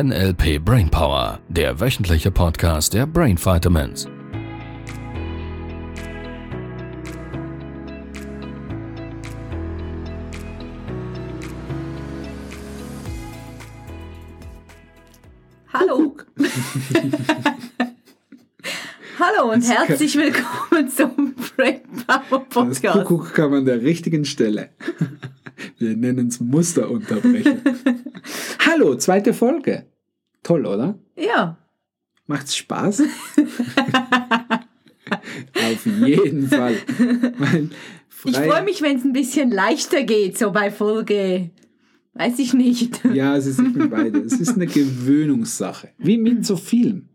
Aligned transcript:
NLP 0.00 0.64
Brainpower, 0.64 1.40
der 1.48 1.80
wöchentliche 1.80 2.30
Podcast 2.30 2.94
der 2.94 3.04
Brain 3.04 3.36
Vitamins. 3.36 4.06
Hallo. 15.72 16.16
Hallo 19.18 19.52
und 19.52 19.68
herzlich 19.68 20.16
willkommen 20.16 20.88
zum 20.88 21.34
Brain 21.56 21.80
Power 22.06 22.46
Das 22.46 22.48
Podcast. 22.50 23.04
Kuckuck 23.04 23.34
kam 23.34 23.52
an 23.54 23.64
der 23.64 23.82
richtigen 23.82 24.24
Stelle. 24.24 24.68
Wir 25.78 25.96
nennen 25.96 26.28
es 26.28 26.38
Musterunterbrechen. 26.38 27.62
Hallo, 28.66 28.94
zweite 28.96 29.34
Folge. 29.34 29.86
Toll, 30.42 30.66
oder? 30.66 30.98
Ja, 31.16 31.58
Macht's 32.28 32.56
Spaß? 32.56 33.02
Auf 35.54 35.86
jeden 35.86 36.46
Fall. 36.48 36.76
Ich 38.26 38.36
freue 38.36 38.62
mich, 38.62 38.82
wenn 38.82 38.98
es 38.98 39.04
ein 39.04 39.14
bisschen 39.14 39.50
leichter 39.50 40.02
geht, 40.02 40.36
so 40.36 40.52
bei 40.52 40.70
Folge, 40.70 41.48
weiß 42.12 42.38
ich 42.38 42.52
nicht. 42.52 43.02
Ja, 43.14 43.34
es 43.34 43.46
ist, 43.46 43.58
ich 43.58 43.72
bin 43.72 43.88
beide. 43.88 44.18
Es 44.18 44.34
ist 44.34 44.56
eine 44.56 44.66
Gewöhnungssache. 44.66 45.88
Wie 45.96 46.18
mit 46.18 46.44
so 46.44 46.56
vielem. 46.56 47.08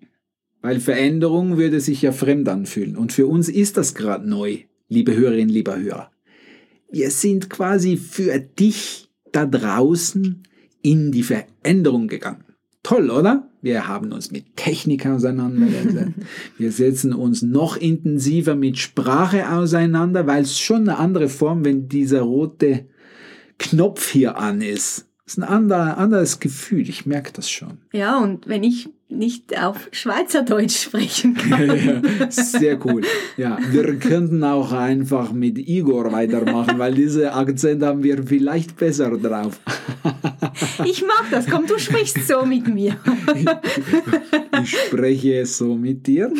Weil 0.61 0.80
Veränderung 0.80 1.58
würde 1.58 1.80
sich 1.80 2.02
ja 2.02 2.11
fremd 2.11 2.50
anfühlen. 2.50 2.98
Und 2.98 3.14
für 3.14 3.27
uns 3.27 3.48
ist 3.50 3.77
das 3.77 3.94
gerade 3.94 4.27
neu, 4.27 4.61
liebe 4.89 5.16
Hörerinnen, 5.16 5.53
lieber 5.53 5.77
Hörer. 5.77 6.09
Wir 6.89 7.11
sind 7.11 7.52
quasi 7.52 7.98
für 7.98 8.39
dich 8.39 9.11
da 9.31 9.45
draußen 9.45 10.41
in 10.84 11.12
die 11.12 11.23
Veränderung 11.23 12.08
gegangen. 12.08 12.44
Toll, 12.84 13.09
oder? 13.09 13.50
Wir 13.62 13.88
haben 13.88 14.12
uns 14.12 14.30
mit 14.30 14.58
Technik 14.58 15.06
auseinandergesetzt. 15.08 16.12
Wir 16.58 16.72
setzen 16.72 17.14
uns 17.14 17.42
noch 17.42 17.78
intensiver 17.78 18.56
mit 18.56 18.78
Sprache 18.78 19.50
auseinander, 19.50 20.28
weil 20.28 20.44
es 20.44 20.59
schon 20.59 20.89
eine 20.89 21.00
andere 21.00 21.30
Form, 21.30 21.64
wenn 21.64 21.88
dieser 21.88 22.22
rote 22.22 22.86
Knopf 23.58 24.11
hier 24.11 24.38
an 24.38 24.61
ist. 24.61 25.08
Das 25.23 25.38
ist 25.38 25.44
ein 25.44 25.72
anderes 25.72 26.42
Gefühl, 26.42 26.89
ich 26.89 27.06
merke 27.06 27.31
das 27.31 27.50
schon. 27.50 27.78
Ja, 27.94 28.20
und 28.20 28.48
wenn 28.50 28.64
ich 28.64 28.89
nicht 29.17 29.58
auf 29.58 29.89
Schweizerdeutsch 29.92 30.83
sprechen 30.83 31.33
kann. 31.50 32.02
Ja, 32.19 32.31
sehr 32.31 32.83
cool. 32.86 33.03
Ja, 33.38 33.58
wir 33.70 33.97
könnten 34.00 34.44
auch 34.44 34.72
einfach 34.72 35.31
mit 35.31 35.58
Igor 35.58 36.11
weitermachen, 36.11 36.80
weil 36.80 36.94
diese 36.94 37.33
Akzent 37.33 37.83
haben 37.83 38.03
wir 38.03 38.23
vielleicht 38.23 38.78
besser 38.78 39.17
drauf. 39.17 39.59
Ich 40.86 41.02
mag 41.02 41.25
das, 41.31 41.47
komm, 41.47 41.66
du 41.66 41.80
sprichst 41.80 42.28
so 42.28 42.45
mit 42.45 42.67
mir. 42.67 42.97
Ich 44.61 44.78
spreche 44.78 45.45
so 45.45 45.75
mit 45.75 46.05
dir. 46.05 46.31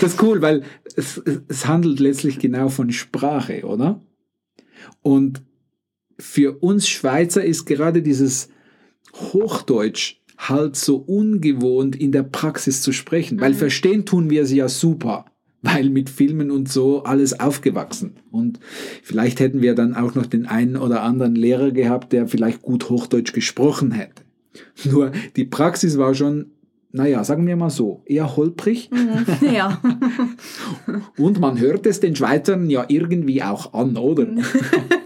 Das 0.00 0.14
ist 0.14 0.22
cool, 0.22 0.42
weil 0.42 0.64
es, 0.96 1.22
es 1.48 1.66
handelt 1.66 2.00
letztlich 2.00 2.38
genau 2.38 2.68
von 2.68 2.90
Sprache, 2.92 3.64
oder? 3.64 4.02
Und 5.02 5.42
für 6.18 6.58
uns 6.58 6.88
Schweizer 6.88 7.44
ist 7.44 7.64
gerade 7.64 8.02
dieses 8.02 8.48
Hochdeutsch 9.14 10.20
halt 10.48 10.76
so 10.76 10.96
ungewohnt 10.96 11.96
in 11.96 12.12
der 12.12 12.22
Praxis 12.22 12.82
zu 12.82 12.92
sprechen, 12.92 13.40
weil 13.40 13.54
verstehen 13.54 14.04
tun 14.04 14.30
wir 14.30 14.42
es 14.42 14.52
ja 14.52 14.68
super, 14.68 15.26
weil 15.62 15.90
mit 15.90 16.10
Filmen 16.10 16.50
und 16.50 16.68
so 16.68 17.04
alles 17.04 17.40
aufgewachsen. 17.40 18.16
Und 18.30 18.60
vielleicht 19.02 19.40
hätten 19.40 19.62
wir 19.62 19.74
dann 19.74 19.94
auch 19.94 20.14
noch 20.14 20.26
den 20.26 20.46
einen 20.46 20.76
oder 20.76 21.02
anderen 21.02 21.34
Lehrer 21.34 21.70
gehabt, 21.70 22.12
der 22.12 22.28
vielleicht 22.28 22.62
gut 22.62 22.90
Hochdeutsch 22.90 23.32
gesprochen 23.32 23.92
hätte. 23.92 24.22
Nur 24.90 25.12
die 25.36 25.44
Praxis 25.44 25.98
war 25.98 26.14
schon, 26.14 26.52
naja, 26.92 27.24
sagen 27.24 27.46
wir 27.46 27.56
mal 27.56 27.70
so, 27.70 28.02
eher 28.06 28.36
holprig. 28.36 28.88
Ja, 29.40 29.82
Und 31.18 31.40
man 31.40 31.58
hört 31.58 31.86
es 31.86 31.98
den 31.98 32.14
Schweizern 32.14 32.70
ja 32.70 32.84
irgendwie 32.86 33.42
auch 33.42 33.72
an, 33.74 33.96
oder? 33.96 34.28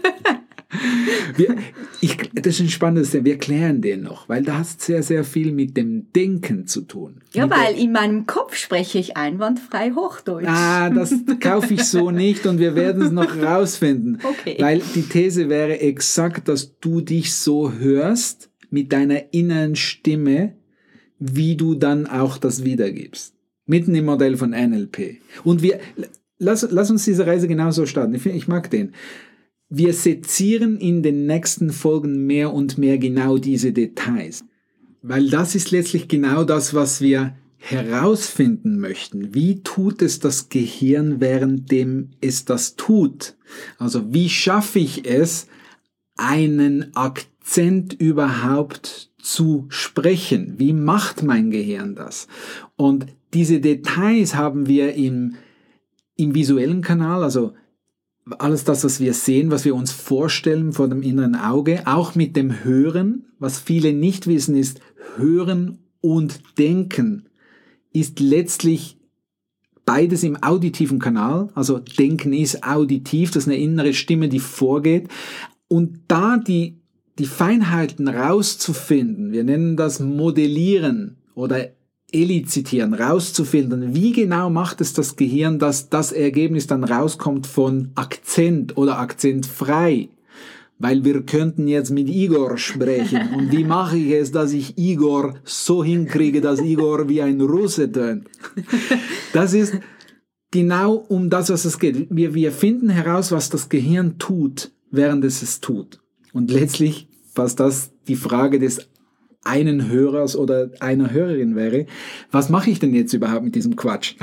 wir, 1.37 1.55
ich, 2.01 2.17
das 2.33 2.55
ist 2.55 2.61
ein 2.61 2.69
spannendes 2.69 3.11
Thema. 3.11 3.25
Wir 3.25 3.37
klären 3.37 3.81
den 3.81 4.03
noch, 4.03 4.29
weil 4.29 4.43
da 4.43 4.59
hat 4.59 4.81
sehr, 4.81 5.03
sehr 5.03 5.23
viel 5.23 5.51
mit 5.51 5.77
dem 5.77 6.11
Denken 6.13 6.67
zu 6.67 6.81
tun. 6.81 7.21
ja 7.33 7.49
weil 7.49 7.77
in 7.77 7.91
meinem 7.91 8.25
Kopf 8.25 8.55
spreche 8.55 8.99
ich 8.99 9.17
einwandfrei 9.17 9.91
Hochdeutsch. 9.91 10.47
Ah, 10.47 10.89
das 10.89 11.13
kaufe 11.39 11.73
ich 11.73 11.83
so 11.83 12.11
nicht 12.11 12.45
und 12.45 12.59
wir 12.59 12.75
werden 12.75 13.01
es 13.01 13.11
noch 13.11 13.35
rausfinden. 13.41 14.19
Okay. 14.29 14.57
Weil 14.59 14.81
die 14.95 15.01
These 15.01 15.49
wäre 15.49 15.79
exakt, 15.79 16.47
dass 16.47 16.77
du 16.79 17.01
dich 17.01 17.33
so 17.33 17.71
hörst 17.71 18.49
mit 18.69 18.93
deiner 18.93 19.33
inneren 19.33 19.75
Stimme, 19.75 20.53
wie 21.17 21.55
du 21.55 21.75
dann 21.75 22.05
auch 22.05 22.37
das 22.37 22.63
wiedergibst. 22.63 23.33
Mitten 23.65 23.95
im 23.95 24.05
Modell 24.05 24.37
von 24.37 24.51
NLP. 24.51 25.17
Und 25.43 25.61
wir, 25.61 25.79
lass, 26.37 26.67
lass 26.69 26.89
uns 26.89 27.05
diese 27.05 27.27
Reise 27.27 27.47
genauso 27.47 27.85
starten. 27.85 28.13
Ich, 28.15 28.25
ich 28.25 28.47
mag 28.47 28.69
den. 28.69 28.93
Wir 29.69 29.93
sezieren 29.93 30.77
in 30.77 31.03
den 31.03 31.27
nächsten 31.27 31.71
Folgen 31.71 32.25
mehr 32.25 32.53
und 32.53 32.79
mehr 32.79 32.97
genau 32.97 33.37
diese 33.37 33.71
Details. 33.71 34.43
Weil 35.03 35.29
das 35.29 35.53
ist 35.53 35.69
letztlich 35.69 36.07
genau 36.07 36.43
das, 36.43 36.73
was 36.73 37.01
wir 37.01 37.35
herausfinden 37.57 38.79
möchten. 38.79 39.35
Wie 39.35 39.61
tut 39.61 40.01
es 40.01 40.19
das 40.19 40.49
Gehirn, 40.49 41.19
währenddem 41.21 42.09
es 42.19 42.45
das 42.45 42.77
tut? 42.77 43.35
Also 43.77 44.11
wie 44.11 44.29
schaffe 44.29 44.79
ich 44.79 45.05
es, 45.05 45.47
einen 46.15 46.95
Akzent 46.95 47.93
überhaupt 47.93 49.11
zu 49.21 49.65
sprechen? 49.69 50.55
Wie 50.57 50.73
macht 50.73 51.21
mein 51.21 51.51
Gehirn 51.51 51.95
das? 51.95 52.27
Und 52.75 53.05
diese 53.33 53.59
Details 53.59 54.33
haben 54.33 54.67
wir 54.67 54.95
im, 54.95 55.35
im 56.15 56.33
visuellen 56.33 56.81
Kanal, 56.81 57.23
also 57.23 57.53
alles 58.37 58.63
das, 58.63 58.83
was 58.83 58.99
wir 58.99 59.13
sehen, 59.13 59.51
was 59.51 59.65
wir 59.65 59.75
uns 59.75 59.91
vorstellen 59.91 60.73
vor 60.73 60.87
dem 60.87 61.01
inneren 61.01 61.35
Auge, 61.35 61.83
auch 61.85 62.15
mit 62.15 62.35
dem 62.35 62.63
Hören. 62.63 63.25
Was 63.39 63.59
viele 63.59 63.93
nicht 63.93 64.27
wissen, 64.27 64.55
ist, 64.55 64.81
Hören 65.15 65.79
und 66.01 66.41
Denken 66.57 67.29
ist 67.91 68.19
letztlich 68.19 68.97
beides 69.85 70.23
im 70.23 70.41
auditiven 70.43 70.99
Kanal. 70.99 71.49
Also 71.55 71.79
Denken 71.79 72.33
ist 72.33 72.63
auditiv, 72.63 73.31
das 73.31 73.43
ist 73.43 73.49
eine 73.49 73.57
innere 73.57 73.93
Stimme, 73.93 74.29
die 74.29 74.39
vorgeht. 74.39 75.07
Und 75.67 76.01
da 76.07 76.37
die, 76.37 76.81
die 77.17 77.25
Feinheiten 77.25 78.07
rauszufinden, 78.07 79.31
wir 79.31 79.43
nennen 79.43 79.77
das 79.77 79.99
Modellieren 79.99 81.17
oder 81.33 81.69
elizitieren, 82.11 82.93
rauszufinden, 82.93 83.95
wie 83.95 84.11
genau 84.11 84.49
macht 84.49 84.81
es 84.81 84.93
das 84.93 85.15
Gehirn, 85.15 85.59
dass 85.59 85.89
das 85.89 86.11
Ergebnis 86.11 86.67
dann 86.67 86.83
rauskommt 86.83 87.47
von 87.47 87.91
Akzent 87.95 88.77
oder 88.77 88.99
akzentfrei. 88.99 90.09
Weil 90.81 91.03
wir 91.03 91.23
könnten 91.23 91.67
jetzt 91.67 91.91
mit 91.91 92.07
Igor 92.07 92.57
sprechen. 92.57 93.33
Und 93.35 93.51
wie 93.51 93.65
mache 93.65 93.97
ich 93.97 94.11
es, 94.13 94.31
dass 94.31 94.53
ich 94.53 94.77
Igor 94.77 95.35
so 95.43 95.83
hinkriege, 95.83 96.39
dass 96.39 96.61
Igor 96.61 97.09
wie 97.09 97.21
ein 97.21 97.41
Russe 97.41 97.91
tönt? 97.91 98.27
Das 99.33 99.53
ist 99.53 99.73
genau 100.51 100.93
um 100.95 101.29
das, 101.29 101.49
was 101.49 101.65
es 101.65 101.79
geht. 101.79 102.07
Wir, 102.09 102.33
wir 102.33 102.51
finden 102.53 102.89
heraus, 102.89 103.31
was 103.31 103.49
das 103.49 103.67
Gehirn 103.67 104.17
tut, 104.19 104.71
während 104.89 105.25
es 105.25 105.41
es 105.41 105.59
tut. 105.59 105.99
Und 106.31 106.49
letztlich, 106.49 107.07
was 107.35 107.55
das 107.55 107.91
die 108.07 108.15
Frage 108.15 108.59
des 108.59 108.87
einen 109.43 109.89
Hörers 109.89 110.35
oder 110.35 110.71
einer 110.79 111.11
Hörerin 111.11 111.55
wäre, 111.55 111.85
was 112.31 112.49
mache 112.49 112.69
ich 112.69 112.79
denn 112.79 112.93
jetzt 112.93 113.13
überhaupt 113.13 113.43
mit 113.43 113.55
diesem 113.55 113.75
Quatsch? 113.75 114.15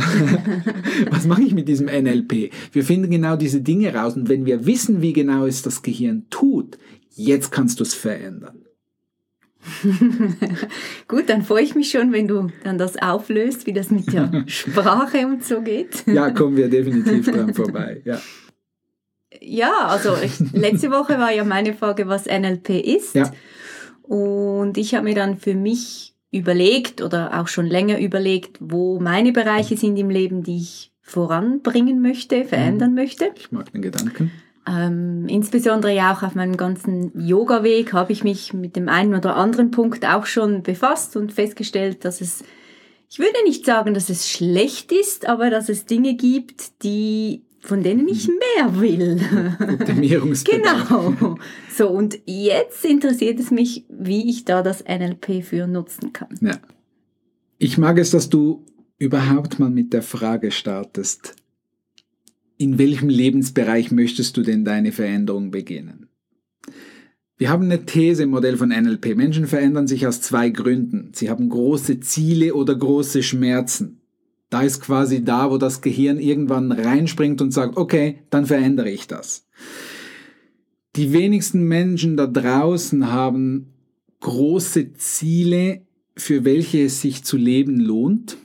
was 1.10 1.26
mache 1.26 1.42
ich 1.42 1.54
mit 1.54 1.68
diesem 1.68 1.86
NLP? 1.86 2.52
Wir 2.72 2.84
finden 2.84 3.10
genau 3.10 3.36
diese 3.36 3.60
Dinge 3.60 3.94
raus 3.94 4.14
und 4.16 4.28
wenn 4.28 4.46
wir 4.46 4.66
wissen, 4.66 5.00
wie 5.02 5.12
genau 5.12 5.46
es 5.46 5.62
das 5.62 5.82
Gehirn 5.82 6.26
tut, 6.30 6.78
jetzt 7.14 7.50
kannst 7.50 7.80
du 7.80 7.84
es 7.84 7.94
verändern. 7.94 8.66
Gut, 11.08 11.28
dann 11.28 11.42
freue 11.42 11.62
ich 11.62 11.74
mich 11.74 11.90
schon, 11.90 12.12
wenn 12.12 12.28
du 12.28 12.48
dann 12.62 12.78
das 12.78 12.96
auflöst, 12.96 13.66
wie 13.66 13.72
das 13.72 13.90
mit 13.90 14.12
der 14.12 14.44
Sprache 14.46 15.26
und 15.26 15.44
so 15.44 15.60
geht. 15.60 16.06
Ja, 16.06 16.30
kommen 16.30 16.56
wir 16.56 16.68
definitiv 16.68 17.30
dran 17.30 17.52
vorbei. 17.54 18.02
Ja. 18.04 18.20
Ja, 19.40 19.88
also 19.88 20.16
ich, 20.22 20.38
letzte 20.52 20.90
Woche 20.90 21.18
war 21.18 21.32
ja 21.32 21.44
meine 21.44 21.74
Frage, 21.74 22.08
was 22.08 22.26
NLP 22.26 22.70
ist. 22.70 23.14
Ja. 23.14 23.30
Und 24.08 24.78
ich 24.78 24.94
habe 24.94 25.04
mir 25.04 25.14
dann 25.14 25.36
für 25.36 25.54
mich 25.54 26.14
überlegt 26.30 27.02
oder 27.02 27.40
auch 27.40 27.48
schon 27.48 27.66
länger 27.66 27.98
überlegt, 27.98 28.58
wo 28.60 29.00
meine 29.00 29.32
Bereiche 29.32 29.76
sind 29.76 29.96
im 29.96 30.10
Leben, 30.10 30.42
die 30.42 30.58
ich 30.58 30.92
voranbringen 31.00 32.00
möchte, 32.02 32.44
verändern 32.44 32.94
möchte. 32.94 33.30
Ich 33.36 33.52
mag 33.52 33.72
den 33.72 33.82
Gedanken. 33.82 34.32
Ähm, 34.68 35.26
insbesondere 35.28 35.94
ja 35.94 36.12
auch 36.12 36.24
auf 36.24 36.34
meinem 36.34 36.56
ganzen 36.56 37.12
Yoga-Weg 37.14 37.92
habe 37.92 38.12
ich 38.12 38.24
mich 38.24 38.52
mit 38.52 38.74
dem 38.74 38.88
einen 38.88 39.14
oder 39.14 39.36
anderen 39.36 39.70
Punkt 39.70 40.04
auch 40.04 40.26
schon 40.26 40.64
befasst 40.64 41.16
und 41.16 41.32
festgestellt, 41.32 42.04
dass 42.04 42.20
es, 42.20 42.42
ich 43.08 43.20
würde 43.20 43.44
nicht 43.44 43.64
sagen, 43.64 43.94
dass 43.94 44.10
es 44.10 44.28
schlecht 44.28 44.90
ist, 44.90 45.28
aber 45.28 45.50
dass 45.50 45.68
es 45.68 45.86
Dinge 45.86 46.14
gibt, 46.14 46.82
die 46.82 47.45
von 47.66 47.82
denen 47.82 48.08
ich 48.08 48.28
mehr 48.28 48.80
will. 48.80 49.20
Genau. 50.44 51.36
So, 51.74 51.88
und 51.88 52.18
jetzt 52.26 52.84
interessiert 52.84 53.40
es 53.40 53.50
mich, 53.50 53.84
wie 53.88 54.30
ich 54.30 54.44
da 54.44 54.62
das 54.62 54.84
NLP 54.84 55.42
für 55.42 55.66
nutzen 55.66 56.12
kann. 56.12 56.38
Ja. 56.40 56.58
Ich 57.58 57.78
mag 57.78 57.98
es, 57.98 58.10
dass 58.10 58.28
du 58.28 58.64
überhaupt 58.98 59.58
mal 59.58 59.70
mit 59.70 59.92
der 59.92 60.02
Frage 60.02 60.50
startest, 60.50 61.34
in 62.58 62.78
welchem 62.78 63.08
Lebensbereich 63.08 63.90
möchtest 63.90 64.36
du 64.36 64.42
denn 64.42 64.64
deine 64.64 64.92
Veränderung 64.92 65.50
beginnen? 65.50 66.08
Wir 67.38 67.50
haben 67.50 67.64
eine 67.64 67.84
These 67.84 68.22
im 68.22 68.30
Modell 68.30 68.56
von 68.56 68.70
NLP. 68.70 69.14
Menschen 69.14 69.46
verändern 69.46 69.86
sich 69.86 70.06
aus 70.06 70.22
zwei 70.22 70.48
Gründen. 70.48 71.10
Sie 71.12 71.28
haben 71.28 71.50
große 71.50 72.00
Ziele 72.00 72.54
oder 72.54 72.74
große 72.74 73.22
Schmerzen. 73.22 73.95
Da 74.50 74.62
ist 74.62 74.80
quasi 74.80 75.24
da, 75.24 75.50
wo 75.50 75.58
das 75.58 75.80
Gehirn 75.80 76.18
irgendwann 76.18 76.70
reinspringt 76.72 77.40
und 77.40 77.52
sagt, 77.52 77.76
okay, 77.76 78.20
dann 78.30 78.46
verändere 78.46 78.90
ich 78.90 79.06
das. 79.06 79.46
Die 80.94 81.12
wenigsten 81.12 81.64
Menschen 81.64 82.16
da 82.16 82.26
draußen 82.26 83.12
haben 83.12 83.72
große 84.20 84.94
Ziele, 84.94 85.82
für 86.16 86.44
welche 86.44 86.84
es 86.84 87.00
sich 87.00 87.24
zu 87.24 87.36
leben 87.36 87.78
lohnt, 87.78 88.38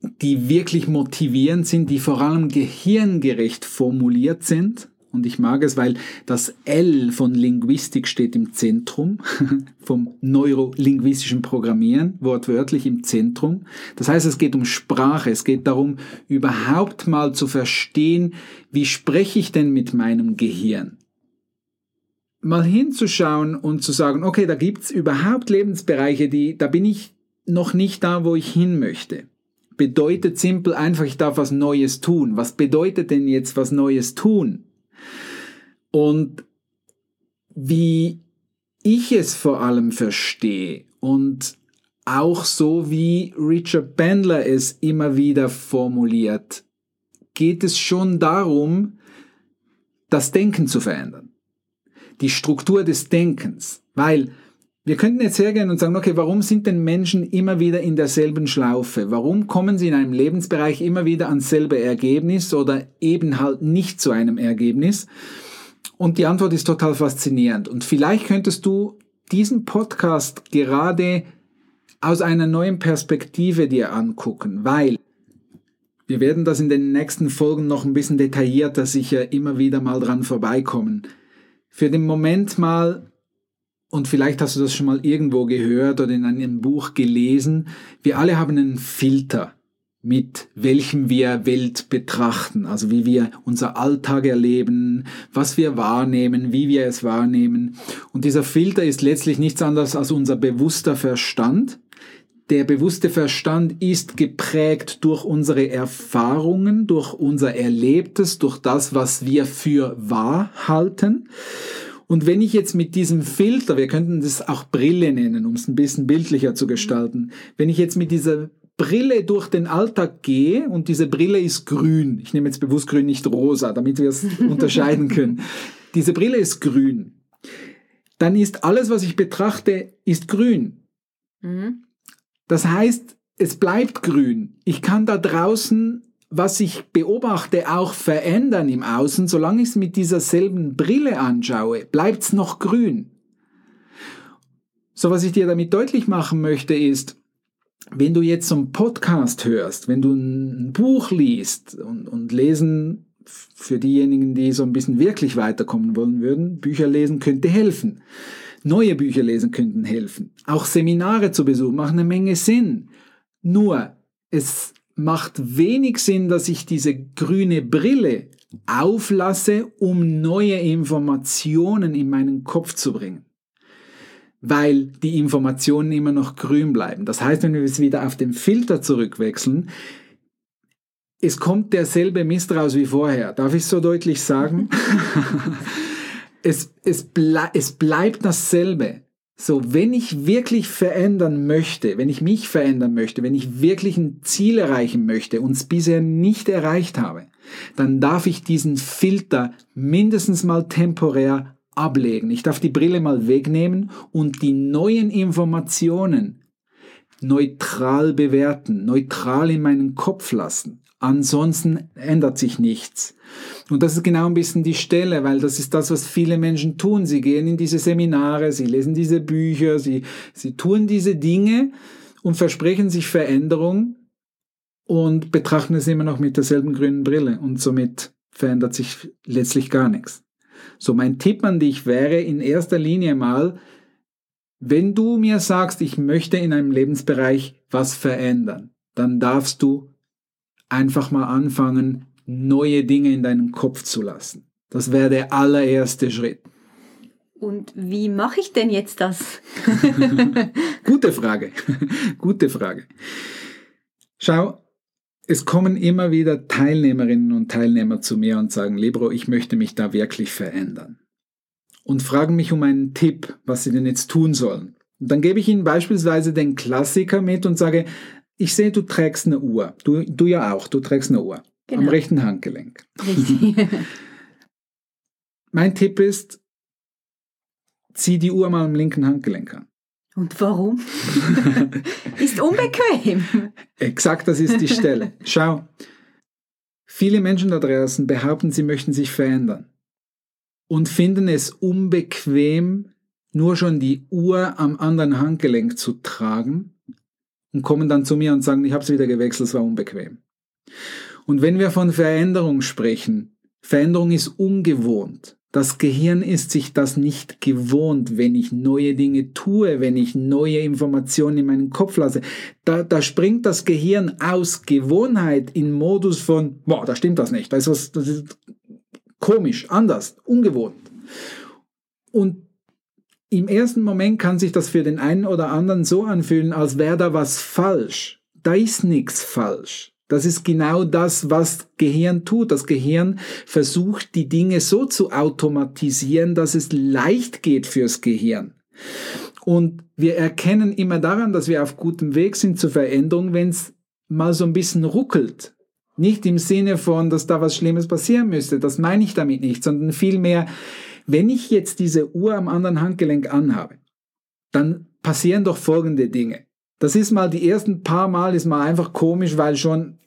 die 0.00 0.48
wirklich 0.48 0.88
motivierend 0.88 1.66
sind, 1.66 1.90
die 1.90 1.98
vor 1.98 2.20
allem 2.20 2.48
gehirngerecht 2.48 3.64
formuliert 3.64 4.42
sind 4.42 4.88
und 5.12 5.26
ich 5.26 5.38
mag 5.38 5.64
es, 5.64 5.76
weil 5.76 5.94
das 6.26 6.54
L 6.64 7.10
von 7.10 7.34
Linguistik 7.34 8.06
steht 8.06 8.36
im 8.36 8.52
Zentrum, 8.52 9.18
vom 9.80 10.14
neurolinguistischen 10.20 11.42
Programmieren, 11.42 12.14
wortwörtlich 12.20 12.86
im 12.86 13.02
Zentrum. 13.02 13.62
Das 13.96 14.08
heißt, 14.08 14.26
es 14.26 14.38
geht 14.38 14.54
um 14.54 14.64
Sprache, 14.64 15.30
es 15.30 15.44
geht 15.44 15.66
darum, 15.66 15.96
überhaupt 16.28 17.06
mal 17.06 17.34
zu 17.34 17.46
verstehen, 17.46 18.34
wie 18.70 18.86
spreche 18.86 19.38
ich 19.38 19.52
denn 19.52 19.70
mit 19.70 19.94
meinem 19.94 20.36
Gehirn? 20.36 20.98
Mal 22.40 22.64
hinzuschauen 22.64 23.54
und 23.54 23.82
zu 23.82 23.92
sagen, 23.92 24.24
okay, 24.24 24.46
da 24.46 24.54
gibt's 24.54 24.90
überhaupt 24.90 25.50
Lebensbereiche, 25.50 26.28
die, 26.28 26.56
da 26.56 26.68
bin 26.68 26.84
ich 26.84 27.14
noch 27.46 27.74
nicht 27.74 28.04
da, 28.04 28.24
wo 28.24 28.36
ich 28.36 28.52
hin 28.52 28.78
möchte 28.78 29.24
bedeutet 29.80 30.38
simpel 30.38 30.74
einfach, 30.74 31.06
ich 31.06 31.16
darf 31.16 31.38
was 31.38 31.52
Neues 31.52 32.02
tun. 32.02 32.36
Was 32.36 32.52
bedeutet 32.52 33.10
denn 33.10 33.26
jetzt 33.26 33.56
was 33.56 33.72
Neues 33.72 34.14
tun? 34.14 34.64
Und 35.90 36.44
wie 37.54 38.20
ich 38.82 39.12
es 39.12 39.34
vor 39.34 39.60
allem 39.60 39.92
verstehe 39.92 40.84
und 41.00 41.58
auch 42.04 42.44
so 42.44 42.90
wie 42.90 43.34
Richard 43.36 43.96
Bandler 43.96 44.46
es 44.46 44.72
immer 44.72 45.16
wieder 45.16 45.48
formuliert, 45.48 46.64
geht 47.34 47.62
es 47.62 47.78
schon 47.78 48.18
darum, 48.18 48.98
das 50.08 50.32
Denken 50.32 50.66
zu 50.66 50.80
verändern. 50.80 51.30
Die 52.20 52.30
Struktur 52.30 52.84
des 52.84 53.08
Denkens. 53.08 53.82
Weil 53.94 54.32
wir 54.84 54.96
könnten 54.96 55.22
jetzt 55.22 55.38
hergehen 55.38 55.70
und 55.70 55.78
sagen, 55.78 55.96
okay, 55.96 56.16
warum 56.16 56.40
sind 56.40 56.66
denn 56.66 56.82
Menschen 56.82 57.22
immer 57.24 57.60
wieder 57.60 57.80
in 57.80 57.96
derselben 57.96 58.46
Schlaufe? 58.46 59.10
Warum 59.10 59.46
kommen 59.46 59.76
sie 59.76 59.88
in 59.88 59.94
einem 59.94 60.12
Lebensbereich 60.12 60.80
immer 60.80 61.04
wieder 61.04 61.28
ans 61.28 61.50
selbe 61.50 61.78
Ergebnis 61.78 62.54
oder 62.54 62.86
eben 62.98 63.40
halt 63.40 63.60
nicht 63.60 64.00
zu 64.00 64.10
einem 64.10 64.38
Ergebnis? 64.38 65.06
Und 65.98 66.16
die 66.16 66.24
Antwort 66.24 66.54
ist 66.54 66.66
total 66.66 66.94
faszinierend. 66.94 67.68
Und 67.68 67.84
vielleicht 67.84 68.26
könntest 68.26 68.64
du 68.64 68.96
diesen 69.30 69.66
Podcast 69.66 70.50
gerade 70.50 71.24
aus 72.00 72.22
einer 72.22 72.46
neuen 72.46 72.78
Perspektive 72.78 73.68
dir 73.68 73.92
angucken, 73.92 74.60
weil 74.64 74.96
wir 76.06 76.20
werden 76.20 76.44
das 76.46 76.58
in 76.58 76.70
den 76.70 76.90
nächsten 76.90 77.28
Folgen 77.28 77.66
noch 77.66 77.84
ein 77.84 77.92
bisschen 77.92 78.16
detaillierter 78.16 78.86
sicher 78.86 79.32
immer 79.32 79.58
wieder 79.58 79.82
mal 79.82 80.00
dran 80.00 80.22
vorbeikommen. 80.22 81.02
Für 81.68 81.90
den 81.90 82.06
Moment 82.06 82.58
mal, 82.58 83.09
und 83.90 84.08
vielleicht 84.08 84.40
hast 84.40 84.56
du 84.56 84.60
das 84.60 84.74
schon 84.74 84.86
mal 84.86 85.00
irgendwo 85.04 85.46
gehört 85.46 86.00
oder 86.00 86.12
in 86.12 86.24
einem 86.24 86.60
Buch 86.60 86.94
gelesen, 86.94 87.68
wir 88.02 88.18
alle 88.18 88.38
haben 88.38 88.56
einen 88.56 88.78
Filter 88.78 89.54
mit 90.02 90.48
welchem 90.54 91.10
wir 91.10 91.44
Welt 91.44 91.90
betrachten, 91.90 92.64
also 92.64 92.90
wie 92.90 93.04
wir 93.04 93.30
unser 93.44 93.76
Alltag 93.76 94.24
erleben, 94.24 95.04
was 95.32 95.58
wir 95.58 95.76
wahrnehmen, 95.76 96.52
wie 96.52 96.68
wir 96.68 96.86
es 96.86 97.04
wahrnehmen. 97.04 97.76
Und 98.12 98.24
dieser 98.24 98.42
Filter 98.42 98.82
ist 98.82 99.02
letztlich 99.02 99.38
nichts 99.38 99.60
anderes 99.60 99.96
als 99.96 100.10
unser 100.10 100.36
bewusster 100.36 100.96
Verstand. 100.96 101.78
Der 102.48 102.64
bewusste 102.64 103.10
Verstand 103.10 103.82
ist 103.82 104.16
geprägt 104.16 105.04
durch 105.04 105.24
unsere 105.24 105.68
Erfahrungen, 105.68 106.86
durch 106.86 107.12
unser 107.12 107.54
Erlebtes, 107.54 108.38
durch 108.38 108.58
das, 108.58 108.94
was 108.94 109.26
wir 109.26 109.44
für 109.44 109.94
wahr 109.98 110.50
halten. 110.66 111.28
Und 112.10 112.26
wenn 112.26 112.42
ich 112.42 112.52
jetzt 112.52 112.74
mit 112.74 112.96
diesem 112.96 113.22
Filter, 113.22 113.76
wir 113.76 113.86
könnten 113.86 114.20
das 114.20 114.42
auch 114.42 114.68
Brille 114.68 115.12
nennen, 115.12 115.46
um 115.46 115.54
es 115.54 115.68
ein 115.68 115.76
bisschen 115.76 116.08
bildlicher 116.08 116.56
zu 116.56 116.66
gestalten, 116.66 117.30
wenn 117.56 117.68
ich 117.68 117.78
jetzt 117.78 117.94
mit 117.94 118.10
dieser 118.10 118.50
Brille 118.76 119.22
durch 119.22 119.46
den 119.46 119.68
Alltag 119.68 120.20
gehe 120.24 120.68
und 120.68 120.88
diese 120.88 121.06
Brille 121.06 121.38
ist 121.38 121.66
grün, 121.66 122.18
ich 122.18 122.34
nehme 122.34 122.48
jetzt 122.48 122.58
bewusst 122.58 122.88
grün, 122.88 123.06
nicht 123.06 123.28
rosa, 123.28 123.72
damit 123.72 124.00
wir 124.00 124.08
es 124.08 124.24
unterscheiden 124.40 125.06
können. 125.06 125.42
Diese 125.94 126.12
Brille 126.12 126.38
ist 126.38 126.58
grün. 126.58 127.22
Dann 128.18 128.34
ist 128.34 128.64
alles, 128.64 128.90
was 128.90 129.04
ich 129.04 129.14
betrachte, 129.14 129.92
ist 130.04 130.26
grün. 130.26 130.88
Mhm. 131.42 131.84
Das 132.48 132.66
heißt, 132.66 133.16
es 133.36 133.54
bleibt 133.54 134.02
grün. 134.02 134.56
Ich 134.64 134.82
kann 134.82 135.06
da 135.06 135.16
draußen, 135.16 136.09
was 136.30 136.60
ich 136.60 136.84
beobachte, 136.92 137.70
auch 137.70 137.92
verändern 137.92 138.68
im 138.68 138.84
Außen. 138.84 139.26
Solange 139.26 139.62
ich 139.62 139.70
es 139.70 139.76
mit 139.76 139.96
dieser 139.96 140.20
selben 140.20 140.76
Brille 140.76 141.18
anschaue, 141.18 141.84
bleibt 141.84 142.22
es 142.22 142.32
noch 142.32 142.60
grün. 142.60 143.10
So, 144.94 145.10
was 145.10 145.24
ich 145.24 145.32
dir 145.32 145.46
damit 145.46 145.74
deutlich 145.74 146.06
machen 146.06 146.40
möchte, 146.40 146.74
ist, 146.74 147.20
wenn 147.90 148.14
du 148.14 148.22
jetzt 148.22 148.46
so 148.46 148.54
einen 148.54 148.72
Podcast 148.72 149.44
hörst, 149.44 149.88
wenn 149.88 150.02
du 150.02 150.12
ein 150.12 150.72
Buch 150.72 151.10
liest 151.10 151.74
und, 151.74 152.08
und 152.08 152.30
lesen 152.30 153.06
für 153.24 153.78
diejenigen, 153.78 154.34
die 154.34 154.52
so 154.52 154.62
ein 154.62 154.72
bisschen 154.72 154.98
wirklich 154.98 155.36
weiterkommen 155.36 155.96
wollen 155.96 156.20
würden, 156.20 156.60
Bücher 156.60 156.86
lesen 156.86 157.18
könnte 157.18 157.48
helfen. 157.48 158.02
Neue 158.62 158.94
Bücher 158.94 159.22
lesen 159.22 159.50
könnten 159.50 159.84
helfen. 159.84 160.34
Auch 160.44 160.66
Seminare 160.66 161.32
zu 161.32 161.44
besuchen 161.44 161.76
machen 161.76 161.98
eine 161.98 162.04
Menge 162.04 162.36
Sinn. 162.36 162.90
Nur, 163.42 163.96
es 164.30 164.74
macht 165.04 165.56
wenig 165.56 165.98
Sinn, 165.98 166.28
dass 166.28 166.48
ich 166.48 166.66
diese 166.66 166.94
grüne 166.94 167.62
Brille 167.62 168.28
auflasse, 168.66 169.66
um 169.78 170.20
neue 170.20 170.58
Informationen 170.58 171.94
in 171.94 172.10
meinen 172.10 172.44
Kopf 172.44 172.74
zu 172.74 172.92
bringen 172.92 173.24
weil 174.40 174.86
die 174.86 175.18
Informationen 175.18 175.92
immer 175.92 176.12
noch 176.12 176.34
grün 176.34 176.72
bleiben. 176.72 177.04
Das 177.04 177.20
heißt, 177.20 177.42
wenn 177.42 177.52
wir 177.52 177.60
jetzt 177.60 177.78
wieder 177.78 178.06
auf 178.06 178.16
den 178.16 178.32
Filter 178.32 178.80
zurückwechseln, 178.80 179.70
es 181.20 181.38
kommt 181.38 181.72
derselbe 181.74 182.24
Mist 182.24 182.50
raus 182.52 182.74
wie 182.74 182.86
vorher. 182.86 183.32
Darf 183.34 183.52
ich 183.52 183.66
so 183.66 183.80
deutlich 183.80 184.22
sagen? 184.22 184.70
es, 186.42 186.72
es, 186.84 187.04
ble 187.04 187.50
es 187.52 187.72
bleibt 187.72 188.24
dasselbe. 188.24 189.02
So, 189.42 189.72
wenn 189.72 189.94
ich 189.94 190.26
wirklich 190.26 190.68
verändern 190.68 191.46
möchte, 191.46 191.96
wenn 191.96 192.10
ich 192.10 192.20
mich 192.20 192.46
verändern 192.46 192.92
möchte, 192.92 193.22
wenn 193.22 193.34
ich 193.34 193.62
wirklich 193.62 193.96
ein 193.96 194.20
Ziel 194.20 194.58
erreichen 194.58 195.06
möchte 195.06 195.40
und 195.40 195.52
es 195.52 195.64
bisher 195.64 196.02
nicht 196.02 196.50
erreicht 196.50 196.98
habe, 197.00 197.26
dann 197.74 198.00
darf 198.00 198.26
ich 198.26 198.44
diesen 198.44 198.76
Filter 198.76 199.54
mindestens 199.72 200.44
mal 200.44 200.68
temporär 200.68 201.56
ablegen. 201.74 202.30
Ich 202.30 202.42
darf 202.42 202.60
die 202.60 202.68
Brille 202.68 203.00
mal 203.00 203.28
wegnehmen 203.28 203.92
und 204.12 204.42
die 204.42 204.52
neuen 204.52 205.10
Informationen 205.10 206.44
neutral 207.22 208.12
bewerten, 208.12 208.84
neutral 208.84 209.50
in 209.50 209.62
meinen 209.62 209.94
Kopf 209.94 210.32
lassen. 210.32 210.79
Ansonsten 211.02 211.88
ändert 211.94 212.36
sich 212.36 212.58
nichts. 212.58 213.16
Und 213.70 213.82
das 213.82 213.96
ist 213.96 214.04
genau 214.04 214.26
ein 214.26 214.34
bisschen 214.34 214.62
die 214.62 214.74
Stelle, 214.74 215.24
weil 215.24 215.40
das 215.40 215.58
ist 215.58 215.72
das, 215.72 215.90
was 215.90 216.06
viele 216.06 216.36
Menschen 216.36 216.76
tun. 216.76 217.06
Sie 217.06 217.22
gehen 217.22 217.46
in 217.46 217.56
diese 217.56 217.78
Seminare, 217.78 218.52
sie 218.52 218.66
lesen 218.66 218.92
diese 218.92 219.20
Bücher, 219.20 219.78
sie, 219.78 220.02
sie 220.34 220.58
tun 220.58 220.86
diese 220.86 221.16
Dinge 221.16 221.72
und 222.22 222.36
versprechen 222.36 222.90
sich 222.90 223.06
Veränderung 223.06 223.96
und 224.84 225.32
betrachten 225.32 225.74
es 225.74 225.88
immer 225.88 226.04
noch 226.04 226.18
mit 226.18 226.36
derselben 226.36 226.74
grünen 226.74 227.02
Brille 227.02 227.40
und 227.40 227.58
somit 227.58 228.12
verändert 228.30 228.74
sich 228.74 229.10
letztlich 229.24 229.70
gar 229.70 229.88
nichts. 229.88 230.22
So 230.78 230.92
mein 230.92 231.18
Tipp 231.18 231.44
an 231.44 231.60
dich 231.60 231.86
wäre 231.86 232.20
in 232.20 232.40
erster 232.40 232.78
Linie 232.78 233.14
mal, 233.14 233.58
wenn 234.58 234.94
du 234.94 235.16
mir 235.16 235.40
sagst, 235.40 235.80
ich 235.80 235.96
möchte 235.96 236.36
in 236.36 236.52
einem 236.52 236.72
Lebensbereich 236.72 237.58
was 237.70 237.94
verändern, 237.94 238.74
dann 238.94 239.18
darfst 239.18 239.62
du 239.62 239.94
einfach 240.70 241.10
mal 241.10 241.24
anfangen, 241.24 242.06
neue 242.26 242.84
Dinge 242.84 243.12
in 243.12 243.22
deinem 243.22 243.52
Kopf 243.52 243.82
zu 243.82 244.02
lassen. 244.02 244.46
Das 244.70 244.92
wäre 244.92 245.10
der 245.10 245.32
allererste 245.32 246.10
Schritt. 246.10 246.40
Und 247.34 247.72
wie 247.74 248.08
mache 248.08 248.40
ich 248.40 248.52
denn 248.52 248.70
jetzt 248.70 249.00
das? 249.00 249.40
Gute 250.84 251.12
Frage. 251.12 251.52
Gute 252.18 252.50
Frage. 252.50 252.84
Schau, 254.18 254.62
es 255.26 255.46
kommen 255.46 255.76
immer 255.76 256.10
wieder 256.10 256.48
Teilnehmerinnen 256.48 257.32
und 257.32 257.50
Teilnehmer 257.50 258.00
zu 258.00 258.18
mir 258.18 258.38
und 258.38 258.52
sagen, 258.52 258.76
Libro, 258.76 259.10
ich 259.10 259.26
möchte 259.26 259.56
mich 259.56 259.74
da 259.74 259.92
wirklich 259.92 260.32
verändern. 260.32 260.98
Und 261.82 262.02
fragen 262.02 262.36
mich 262.36 262.52
um 262.52 262.62
einen 262.62 262.92
Tipp, 262.92 263.38
was 263.46 263.64
sie 263.64 263.72
denn 263.72 263.86
jetzt 263.86 264.10
tun 264.10 264.34
sollen. 264.34 264.76
Und 265.00 265.10
dann 265.10 265.22
gebe 265.22 265.40
ich 265.40 265.48
ihnen 265.48 265.64
beispielsweise 265.64 266.34
den 266.34 266.56
Klassiker 266.56 267.22
mit 267.22 267.46
und 267.46 267.56
sage, 267.56 267.86
ich 268.40 268.54
sehe, 268.54 268.72
du 268.72 268.80
trägst 268.80 269.26
eine 269.26 269.38
Uhr. 269.38 269.74
Du, 269.84 270.02
du 270.02 270.26
ja 270.26 270.54
auch, 270.54 270.66
du 270.66 270.80
trägst 270.80 271.10
eine 271.10 271.22
Uhr. 271.22 271.42
Genau. 271.66 271.82
Am 271.82 271.88
rechten 271.88 272.22
Handgelenk. 272.22 272.86
Richtig. 273.06 273.54
mein 275.52 275.74
Tipp 275.74 276.00
ist, 276.00 276.40
zieh 277.92 278.18
die 278.18 278.30
Uhr 278.30 278.48
mal 278.48 278.64
am 278.64 278.74
linken 278.74 279.06
Handgelenk 279.06 279.52
an. 279.52 279.66
Und 280.16 280.40
warum? 280.40 280.80
ist 282.18 282.40
unbequem. 282.40 283.52
Exakt, 283.78 284.26
das 284.26 284.40
ist 284.40 284.58
die 284.58 284.68
Stelle. 284.68 285.12
Schau, 285.24 285.68
viele 286.86 287.20
Menschen 287.20 287.50
da 287.50 287.58
draußen 287.58 288.06
behaupten, 288.06 288.52
sie 288.52 288.62
möchten 288.62 288.94
sich 288.94 289.10
verändern 289.10 289.66
und 290.66 290.88
finden 290.88 291.28
es 291.28 291.50
unbequem, 291.50 292.88
nur 293.32 293.56
schon 293.56 293.80
die 293.80 294.06
Uhr 294.08 294.58
am 294.58 294.78
anderen 294.78 295.20
Handgelenk 295.20 295.78
zu 295.78 296.00
tragen 296.02 296.79
und 297.52 297.62
kommen 297.62 297.88
dann 297.88 298.04
zu 298.04 298.16
mir 298.16 298.32
und 298.32 298.42
sagen, 298.42 298.64
ich 298.64 298.72
habe 298.72 298.84
es 298.84 298.90
wieder 298.90 299.06
gewechselt, 299.06 299.48
es 299.48 299.54
war 299.54 299.64
unbequem. 299.64 300.18
Und 301.26 301.42
wenn 301.42 301.58
wir 301.58 301.70
von 301.70 301.92
Veränderung 301.92 302.60
sprechen, 302.60 303.36
Veränderung 303.60 304.10
ist 304.10 304.28
ungewohnt. 304.28 305.36
Das 305.52 305.78
Gehirn 305.78 306.22
ist 306.22 306.52
sich 306.52 306.72
das 306.72 306.96
nicht 306.96 307.40
gewohnt, 307.40 308.16
wenn 308.16 308.36
ich 308.36 308.52
neue 308.52 308.94
Dinge 308.94 309.32
tue, 309.32 309.80
wenn 309.80 309.96
ich 309.96 310.14
neue 310.14 310.58
Informationen 310.58 311.38
in 311.38 311.46
meinen 311.46 311.70
Kopf 311.70 311.96
lasse. 311.96 312.20
Da, 312.64 312.84
da 312.84 313.02
springt 313.02 313.46
das 313.46 313.64
Gehirn 313.64 314.16
aus 314.20 314.62
Gewohnheit 314.62 315.50
in 315.50 315.72
Modus 315.72 316.20
von, 316.20 316.60
boah, 316.66 316.84
da 316.84 316.94
stimmt 316.94 317.18
das 317.18 317.32
nicht. 317.32 317.52
Das 317.52 317.66
ist, 317.66 317.68
was, 317.68 317.92
das 317.92 318.06
ist 318.06 318.38
komisch, 319.18 319.68
anders, 319.70 320.16
ungewohnt. 320.24 320.76
Und 322.12 322.46
im 323.30 323.46
ersten 323.48 323.82
Moment 323.82 324.18
kann 324.18 324.38
sich 324.38 324.52
das 324.52 324.68
für 324.68 324.82
den 324.82 324.98
einen 324.98 325.24
oder 325.24 325.50
anderen 325.50 325.84
so 325.84 326.02
anfühlen, 326.02 326.52
als 326.52 326.78
wäre 326.78 326.96
da 326.96 327.12
was 327.14 327.40
falsch. 327.40 328.20
Da 328.42 328.54
ist 328.54 328.84
nichts 328.84 329.22
falsch. 329.22 329.92
Das 330.08 330.24
ist 330.24 330.44
genau 330.44 330.82
das, 330.82 331.30
was 331.30 331.68
Gehirn 331.78 332.24
tut. 332.24 332.50
Das 332.50 332.66
Gehirn 332.66 333.20
versucht, 333.46 334.16
die 334.16 334.28
Dinge 334.28 334.60
so 334.60 334.84
zu 334.84 335.12
automatisieren, 335.12 336.34
dass 336.34 336.56
es 336.56 336.72
leicht 336.72 337.44
geht 337.44 337.66
fürs 337.66 338.00
Gehirn. 338.00 338.54
Und 339.44 339.84
wir 339.96 340.16
erkennen 340.16 340.72
immer 340.72 340.98
daran, 340.98 341.32
dass 341.32 341.46
wir 341.46 341.62
auf 341.62 341.76
gutem 341.76 342.16
Weg 342.16 342.34
sind 342.34 342.58
zur 342.58 342.70
Veränderung, 342.70 343.32
wenn 343.32 343.50
es 343.50 343.72
mal 344.08 344.34
so 344.34 344.44
ein 344.44 344.52
bisschen 344.52 344.84
ruckelt. 344.84 345.54
Nicht 345.96 346.26
im 346.26 346.38
Sinne 346.38 346.76
von, 346.76 347.10
dass 347.10 347.28
da 347.28 347.40
was 347.40 347.54
Schlimmes 347.54 347.86
passieren 347.86 348.28
müsste. 348.28 348.58
Das 348.58 348.78
meine 348.78 349.04
ich 349.04 349.14
damit 349.14 349.42
nicht, 349.42 349.62
sondern 349.62 349.92
vielmehr, 349.92 350.46
wenn 351.12 351.28
ich 351.28 351.50
jetzt 351.50 351.78
diese 351.78 352.14
Uhr 352.14 352.34
am 352.34 352.48
anderen 352.48 352.80
Handgelenk 352.80 353.32
anhabe, 353.32 353.76
dann 354.52 354.86
passieren 355.02 355.44
doch 355.44 355.56
folgende 355.56 356.08
Dinge. 356.08 356.46
Das 356.78 356.96
ist 356.96 357.10
mal 357.10 357.28
die 357.28 357.48
ersten 357.48 357.82
paar 357.82 358.08
Mal 358.08 358.34
ist 358.34 358.46
mal 358.46 358.66
einfach 358.66 358.92
komisch, 358.92 359.36
weil 359.36 359.56
schon 359.56 359.98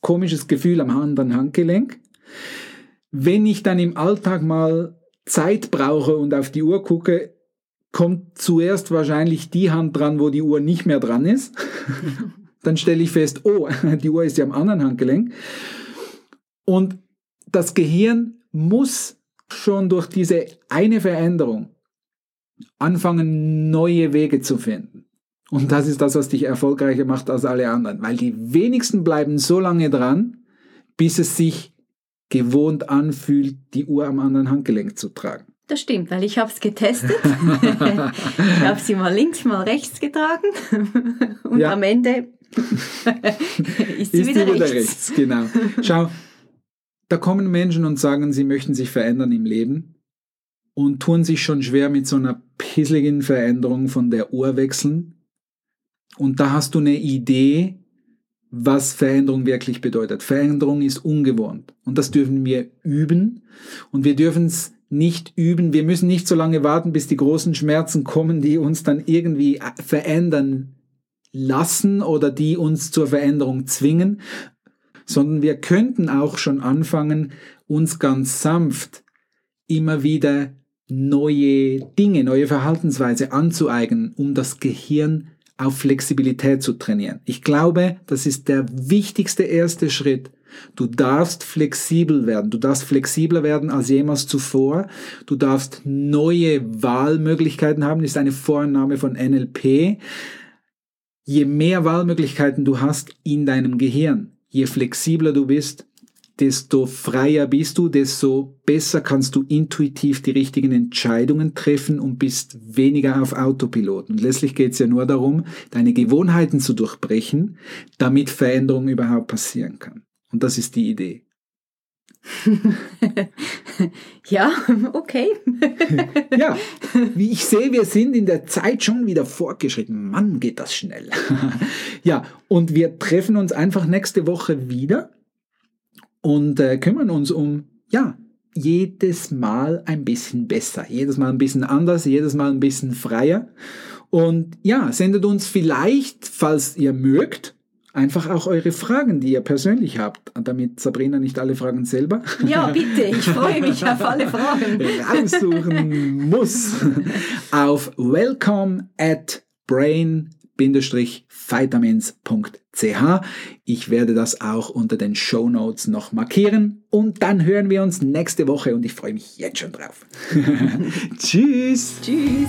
komisches 0.00 0.46
Gefühl 0.46 0.80
am 0.80 0.90
anderen 0.90 1.34
Handgelenk. 1.34 2.00
Wenn 3.10 3.46
ich 3.46 3.62
dann 3.62 3.78
im 3.78 3.96
Alltag 3.96 4.42
mal 4.42 4.98
Zeit 5.24 5.70
brauche 5.70 6.16
und 6.16 6.34
auf 6.34 6.50
die 6.50 6.62
Uhr 6.62 6.82
gucke, 6.82 7.34
kommt 7.92 8.38
zuerst 8.38 8.90
wahrscheinlich 8.90 9.50
die 9.50 9.70
Hand 9.70 9.96
dran, 9.96 10.20
wo 10.20 10.30
die 10.30 10.42
Uhr 10.42 10.60
nicht 10.60 10.86
mehr 10.86 11.00
dran 11.00 11.24
ist. 11.24 11.54
dann 12.62 12.76
stelle 12.76 13.02
ich 13.02 13.10
fest, 13.10 13.44
oh, 13.44 13.68
die 14.02 14.10
Uhr 14.10 14.24
ist 14.24 14.38
ja 14.38 14.44
am 14.44 14.52
anderen 14.52 14.82
Handgelenk. 14.82 15.32
Und 16.64 16.98
das 17.50 17.74
Gehirn 17.74 18.42
muss 18.52 19.17
schon 19.52 19.88
durch 19.88 20.06
diese 20.06 20.46
eine 20.68 21.00
Veränderung 21.00 21.70
anfangen, 22.78 23.70
neue 23.70 24.12
Wege 24.12 24.40
zu 24.40 24.58
finden. 24.58 25.04
Und 25.50 25.72
das 25.72 25.86
ist 25.86 26.00
das, 26.00 26.14
was 26.14 26.28
dich 26.28 26.44
erfolgreicher 26.44 27.04
macht 27.04 27.30
als 27.30 27.44
alle 27.44 27.70
anderen. 27.70 28.02
Weil 28.02 28.16
die 28.16 28.34
wenigsten 28.36 29.02
bleiben 29.02 29.38
so 29.38 29.60
lange 29.60 29.88
dran, 29.88 30.38
bis 30.96 31.18
es 31.18 31.36
sich 31.36 31.72
gewohnt 32.28 32.90
anfühlt, 32.90 33.56
die 33.72 33.86
Uhr 33.86 34.06
am 34.06 34.18
anderen 34.20 34.50
Handgelenk 34.50 34.98
zu 34.98 35.08
tragen. 35.08 35.44
Das 35.68 35.80
stimmt, 35.80 36.10
weil 36.10 36.24
ich 36.24 36.38
habe 36.38 36.50
es 36.50 36.60
getestet. 36.60 37.16
ich 37.22 38.60
habe 38.60 38.80
sie 38.80 38.94
mal 38.94 39.14
links, 39.14 39.44
mal 39.44 39.62
rechts 39.62 40.00
getragen. 40.00 40.48
Und 41.44 41.60
ja. 41.60 41.72
am 41.72 41.82
Ende 41.82 42.28
ist 43.98 44.12
sie 44.12 44.20
ist 44.20 44.28
wieder, 44.28 44.46
wieder 44.46 44.70
rechts. 44.70 45.10
rechts. 45.10 45.12
Genau. 45.14 45.44
Schau, 45.82 46.10
da 47.08 47.16
kommen 47.16 47.50
Menschen 47.50 47.84
und 47.84 47.98
sagen, 47.98 48.32
sie 48.32 48.44
möchten 48.44 48.74
sich 48.74 48.90
verändern 48.90 49.32
im 49.32 49.44
Leben 49.44 49.96
und 50.74 51.00
tun 51.00 51.24
sich 51.24 51.42
schon 51.42 51.62
schwer 51.62 51.88
mit 51.88 52.06
so 52.06 52.16
einer 52.16 52.42
pisseligen 52.58 53.22
Veränderung 53.22 53.88
von 53.88 54.10
der 54.10 54.32
Uhr 54.32 54.56
wechseln 54.56 55.18
und 56.16 56.40
da 56.40 56.52
hast 56.52 56.74
du 56.74 56.80
eine 56.80 56.96
Idee, 56.96 57.78
was 58.50 58.92
Veränderung 58.94 59.44
wirklich 59.46 59.80
bedeutet. 59.80 60.22
Veränderung 60.22 60.82
ist 60.82 60.98
ungewohnt 60.98 61.74
und 61.84 61.98
das 61.98 62.10
dürfen 62.10 62.44
wir 62.44 62.70
üben 62.82 63.42
und 63.90 64.04
wir 64.04 64.16
dürfen 64.16 64.46
es 64.46 64.72
nicht 64.90 65.34
üben. 65.36 65.72
Wir 65.72 65.84
müssen 65.84 66.08
nicht 66.08 66.26
so 66.26 66.34
lange 66.34 66.64
warten, 66.64 66.92
bis 66.92 67.06
die 67.06 67.16
großen 67.16 67.54
Schmerzen 67.54 68.04
kommen, 68.04 68.40
die 68.40 68.56
uns 68.56 68.82
dann 68.82 69.02
irgendwie 69.04 69.60
verändern 69.84 70.74
lassen 71.30 72.00
oder 72.00 72.30
die 72.30 72.56
uns 72.56 72.90
zur 72.90 73.08
Veränderung 73.08 73.66
zwingen, 73.66 74.22
sondern 75.08 75.42
wir 75.42 75.56
könnten 75.56 76.08
auch 76.08 76.38
schon 76.38 76.60
anfangen, 76.60 77.32
uns 77.66 77.98
ganz 77.98 78.42
sanft 78.42 79.04
immer 79.66 80.02
wieder 80.02 80.52
neue 80.88 81.80
Dinge, 81.98 82.24
neue 82.24 82.46
Verhaltensweise 82.46 83.32
anzueignen, 83.32 84.12
um 84.16 84.34
das 84.34 84.60
Gehirn 84.60 85.28
auf 85.56 85.78
Flexibilität 85.78 86.62
zu 86.62 86.74
trainieren. 86.74 87.20
Ich 87.24 87.42
glaube, 87.42 87.96
das 88.06 88.26
ist 88.26 88.48
der 88.48 88.66
wichtigste 88.70 89.42
erste 89.42 89.90
Schritt. 89.90 90.30
Du 90.76 90.86
darfst 90.86 91.42
flexibel 91.42 92.26
werden. 92.26 92.50
Du 92.50 92.58
darfst 92.58 92.84
flexibler 92.84 93.42
werden 93.42 93.70
als 93.70 93.88
jemals 93.88 94.26
zuvor. 94.26 94.88
Du 95.26 95.36
darfst 95.36 95.82
neue 95.84 96.62
Wahlmöglichkeiten 96.82 97.84
haben. 97.84 98.00
Das 98.02 98.12
ist 98.12 98.16
eine 98.16 98.32
Vorname 98.32 98.98
von 98.98 99.12
NLP. 99.12 99.98
Je 101.24 101.44
mehr 101.44 101.84
Wahlmöglichkeiten 101.84 102.64
du 102.64 102.80
hast 102.80 103.10
in 103.24 103.44
deinem 103.44 103.76
Gehirn, 103.76 104.37
je 104.48 104.66
flexibler 104.66 105.32
du 105.32 105.46
bist, 105.46 105.86
desto 106.40 106.86
freier 106.86 107.46
bist 107.46 107.78
du, 107.78 107.88
desto 107.88 108.58
besser 108.64 109.00
kannst 109.00 109.34
du 109.34 109.42
intuitiv 109.48 110.22
die 110.22 110.30
richtigen 110.30 110.72
Entscheidungen 110.72 111.54
treffen 111.54 111.98
und 111.98 112.18
bist 112.18 112.56
weniger 112.60 113.20
auf 113.20 113.32
Autopilot. 113.32 114.10
Und 114.10 114.20
letztlich 114.20 114.54
geht 114.54 114.72
es 114.72 114.78
ja 114.78 114.86
nur 114.86 115.06
darum, 115.06 115.44
deine 115.70 115.92
Gewohnheiten 115.92 116.60
zu 116.60 116.74
durchbrechen, 116.74 117.58
damit 117.98 118.30
Veränderung 118.30 118.88
überhaupt 118.88 119.28
passieren 119.28 119.78
kann. 119.78 120.02
Und 120.32 120.42
das 120.42 120.58
ist 120.58 120.76
die 120.76 120.90
Idee. 120.90 121.24
ja, 124.28 124.52
okay. 124.92 125.28
ja, 126.36 126.56
wie 127.14 127.30
ich 127.30 127.44
sehe, 127.44 127.72
wir 127.72 127.84
sind 127.84 128.14
in 128.14 128.26
der 128.26 128.46
Zeit 128.46 128.84
schon 128.84 129.06
wieder 129.06 129.24
fortgeschritten. 129.24 130.10
Mann, 130.10 130.40
geht 130.40 130.60
das 130.60 130.74
schnell. 130.74 131.10
ja, 132.02 132.24
und 132.48 132.74
wir 132.74 132.98
treffen 132.98 133.36
uns 133.36 133.52
einfach 133.52 133.86
nächste 133.86 134.26
Woche 134.26 134.68
wieder 134.68 135.10
und 136.20 136.60
äh, 136.60 136.78
kümmern 136.78 137.10
uns 137.10 137.30
um, 137.30 137.64
ja, 137.88 138.18
jedes 138.54 139.30
Mal 139.30 139.82
ein 139.86 140.04
bisschen 140.04 140.48
besser, 140.48 140.86
jedes 140.88 141.16
Mal 141.16 141.30
ein 141.30 141.38
bisschen 141.38 141.64
anders, 141.64 142.04
jedes 142.04 142.34
Mal 142.34 142.50
ein 142.50 142.60
bisschen 142.60 142.92
freier. 142.92 143.48
Und 144.10 144.56
ja, 144.62 144.90
sendet 144.90 145.24
uns 145.24 145.46
vielleicht, 145.46 146.26
falls 146.26 146.76
ihr 146.76 146.92
mögt, 146.92 147.57
einfach 147.92 148.28
auch 148.30 148.46
eure 148.46 148.72
Fragen, 148.72 149.20
die 149.20 149.32
ihr 149.32 149.40
persönlich 149.40 149.98
habt, 149.98 150.32
damit 150.34 150.80
Sabrina 150.80 151.18
nicht 151.18 151.38
alle 151.38 151.54
Fragen 151.54 151.84
selber. 151.84 152.22
Ja, 152.46 152.68
bitte, 152.68 153.02
ich 153.02 153.24
freue 153.24 153.60
mich 153.60 153.84
auf 153.84 154.04
alle 154.04 154.28
Fragen. 154.28 154.80
raussuchen 155.10 156.28
muss. 156.28 156.74
Auf 157.50 157.92
welcome 157.96 158.88
at 158.98 159.42
brain 159.66 160.30
vitamins.ch. 160.58 162.16
Ich 163.64 163.90
werde 163.90 164.14
das 164.14 164.40
auch 164.40 164.70
unter 164.70 164.96
den 164.96 165.14
Show 165.14 165.48
Notes 165.48 165.86
noch 165.86 166.10
markieren 166.12 166.84
und 166.90 167.22
dann 167.22 167.44
hören 167.44 167.70
wir 167.70 167.82
uns 167.82 168.02
nächste 168.02 168.48
Woche 168.48 168.74
und 168.74 168.84
ich 168.84 168.92
freue 168.92 169.14
mich 169.14 169.38
jetzt 169.38 169.58
schon 169.58 169.72
drauf. 169.72 170.04
Tschüss. 171.18 171.96
Tschüss. 172.02 172.48